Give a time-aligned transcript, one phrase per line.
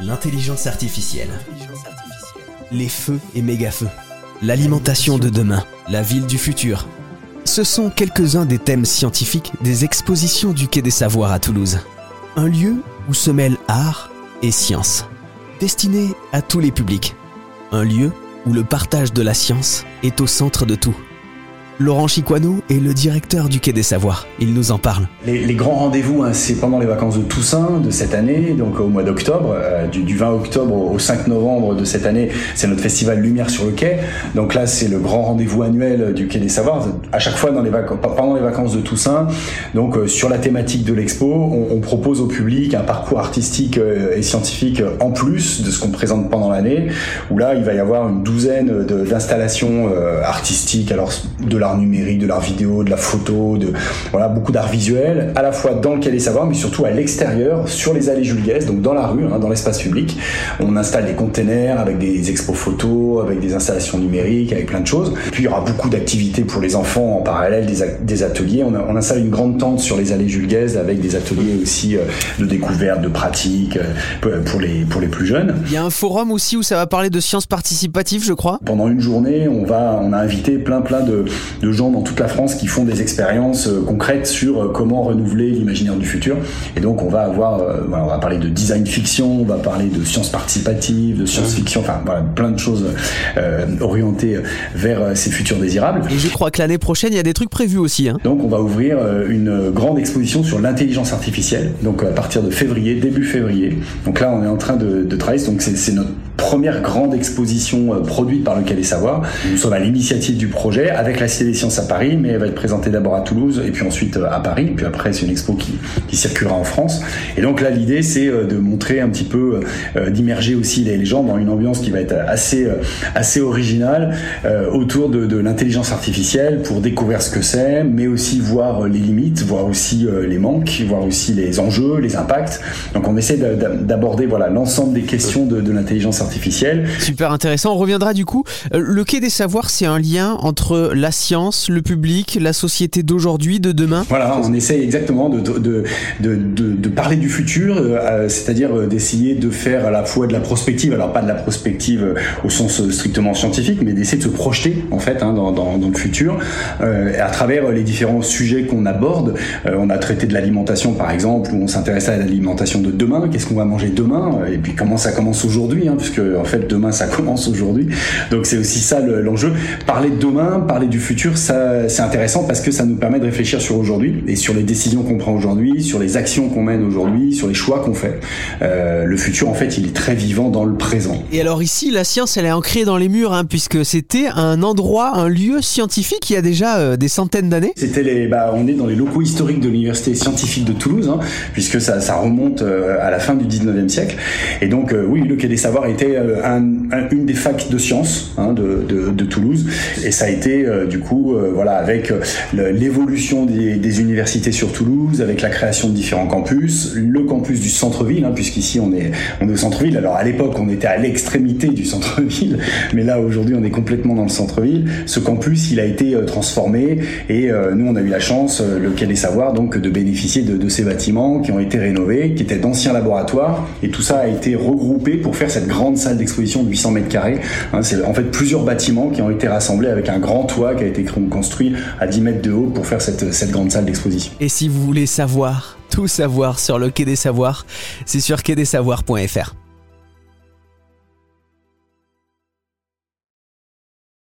[0.00, 1.28] L'intelligence artificielle.
[2.72, 3.88] Les feux et méga-feux.
[4.40, 5.64] L'alimentation de demain.
[5.88, 6.86] La ville du futur.
[7.44, 11.80] Ce sont quelques-uns des thèmes scientifiques des expositions du Quai des Savoirs à Toulouse.
[12.36, 12.76] Un lieu
[13.08, 14.10] où se mêlent art
[14.42, 15.04] et science.
[15.60, 17.14] Destiné à tous les publics.
[17.72, 18.12] Un lieu
[18.46, 20.96] où le partage de la science est au centre de tout.
[21.78, 24.26] Laurent Chiquano est le directeur du Quai des Savoirs.
[24.40, 25.08] Il nous en parle.
[25.26, 28.88] Les, grands rendez-vous, hein, c'est pendant les vacances de Toussaint de cette année, donc au
[28.88, 33.20] mois d'octobre, euh, du, 20 octobre au 5 novembre de cette année, c'est notre festival
[33.20, 33.98] Lumière sur le quai.
[34.34, 36.86] Donc là, c'est le grand rendez-vous annuel du Quai des Savoirs.
[37.12, 39.26] À chaque fois pendant les vacances de Toussaint,
[39.74, 44.16] donc euh, sur la thématique de l'expo, on, propose au public un parcours artistique euh,
[44.16, 46.88] et scientifique en plus de ce qu'on présente pendant l'année,
[47.30, 49.90] où là, il va y avoir une douzaine d'installations
[50.24, 53.72] artistiques, alors de la numérique, de l'art vidéo, de la photo, de
[54.12, 56.90] voilà beaucoup d'art visuel, à la fois dans le Quai des Savoirs, mais surtout à
[56.90, 60.16] l'extérieur, sur les allées Jules donc dans la rue, hein, dans l'espace public.
[60.60, 64.86] On installe des containers avec des expos photos, avec des installations numériques, avec plein de
[64.86, 65.12] choses.
[65.32, 68.64] Puis il y aura beaucoup d'activités pour les enfants en parallèle, des, ateliers.
[68.64, 70.46] On, on, installe une grande tente sur les allées Jules
[70.78, 72.02] avec des ateliers aussi euh,
[72.38, 73.78] de découverte, de pratique
[74.24, 75.56] euh, pour les pour les plus jeunes.
[75.66, 78.60] Il y a un forum aussi où ça va parler de sciences participatives, je crois?
[78.64, 81.24] Pendant une journée, on va on a invité plein plein de,
[81.60, 85.02] de gens dans toute la France qui font des expériences euh, concrètes sur euh, comment
[85.02, 86.36] renouveler l'imaginaire du futur.
[86.76, 89.86] Et donc on va avoir, euh, on va parler de design fiction, on va parler
[89.86, 92.86] de sciences participatives, de science-fiction, enfin voilà, plein de choses
[93.80, 94.38] orientées
[94.74, 96.02] vers ces futurs désirables.
[96.10, 98.08] Et je crois que l'année prochaine, il y a des trucs prévus aussi.
[98.08, 98.18] Hein.
[98.24, 98.98] Donc on va ouvrir
[99.28, 103.78] une grande exposition sur l'intelligence artificielle, donc à partir de février, début février.
[104.04, 106.10] Donc là, on est en train de, de travailler, donc c'est notre
[106.46, 109.22] première grande exposition euh, produite par le Quai des Savoirs.
[109.50, 112.38] Nous sommes à l'initiative du projet avec la Cité des Sciences à Paris, mais elle
[112.38, 114.72] va être présentée d'abord à Toulouse et puis ensuite euh, à Paris.
[114.76, 115.72] Puis après, c'est une expo qui,
[116.06, 117.02] qui circulera en France.
[117.36, 119.60] Et donc là, l'idée, c'est euh, de montrer un petit peu,
[120.08, 122.68] d'immerger aussi les, gens dans une ambiance qui va être assez,
[123.14, 124.16] assez originale
[124.72, 129.66] autour de, l'intelligence artificielle pour découvrir ce que c'est, mais aussi voir les limites, voir
[129.66, 132.60] aussi les manques, voir aussi les enjeux, les impacts.
[132.94, 136.86] Donc on essaie d'aborder voilà l'ensemble des questions de l'intelligence artificielle artificielle.
[136.98, 137.72] Super intéressant.
[137.72, 138.44] On reviendra du coup.
[138.74, 143.02] Euh, le Quai des Savoirs, c'est un lien entre la science, le public, la société
[143.02, 145.84] d'aujourd'hui, de demain Voilà, on essaye exactement de, de,
[146.20, 150.32] de, de parler du futur, euh, c'est-à-dire euh, d'essayer de faire à la fois de
[150.32, 152.14] la prospective, alors pas de la prospective
[152.44, 155.88] au sens strictement scientifique, mais d'essayer de se projeter en fait hein, dans, dans, dans,
[155.88, 156.38] le futur
[156.80, 159.34] à travers les différents sujets qu'on aborde.
[159.66, 163.46] on a traité de l'alimentation par exemple, où on s'intéresse à l'alimentation de demain, qu'est-ce
[163.46, 166.92] qu'on va manger demain, et puis comment ça commence aujourd'hui, hein, puisque en fait demain
[166.92, 167.88] ça commence aujourd'hui.
[168.30, 169.52] Donc c'est aussi ça l'enjeu.
[169.86, 173.24] parler de demain, parler du futur, ça c'est intéressant parce que ça nous permet de
[173.24, 176.84] réfléchir sur aujourd'hui et sur les décisions qu'on prend aujourd'hui, sur les actions qu'on mène
[176.84, 178.20] aujourd'hui, sur les choix qu'on fait.
[178.62, 181.22] Euh, le futur en fait il est très vivant dans le présent.
[181.32, 184.62] Et alors ici la science elle est ancrée dans les murs hein, puisque c'était un
[184.62, 187.72] endroit, un lieu scientifique il y a déjà euh, des centaines d'années.
[187.76, 191.20] C'était les, bah, on est dans les locaux historiques de l'université scientifique de Toulouse hein,
[191.52, 194.16] puisque ça, ça remonte euh, à la fin du 19e siècle.
[194.60, 198.52] Et donc oui le Quai des Savoirs était euh, une des facs de sciences hein,
[198.52, 199.66] de, Toulouse.
[200.04, 202.12] Et ça a été euh, du coup euh, voilà avec
[202.52, 208.24] l'évolution des, universités sur Toulouse avec la création de différents campus le campus du centre-ville
[208.24, 209.10] hein, puisqu'ici on est
[209.40, 209.96] on est au centre-ville.
[209.96, 212.58] Alors à l'époque on était à l'extrémité du centre-ville
[212.94, 214.88] mais là aujourd'hui on est complètement dans le centre-ville.
[215.06, 216.98] Ce campus il a été transformé
[217.28, 220.56] et nous on a eu la chance le Quai des Savoirs donc de bénéficier de,
[220.56, 223.66] de ces bâtiments qui ont été rénovés qui étaient d'anciens laboratoires.
[223.82, 227.40] Et tout ça a été regroupé pour faire cette grande d'exposition de 800 mètres carrés.
[227.72, 230.84] Hein, c'est en fait plusieurs bâtiments qui ont été rassemblés avec un grand toit qui
[230.84, 234.32] a été construit à 10 mètres de haut pour faire cette, cette grande salle d'exposition.
[234.40, 237.66] Et si vous voulez savoir, tout savoir sur le Quai des Savoirs,
[238.04, 239.54] c'est sur quai-des-savoirs.fr.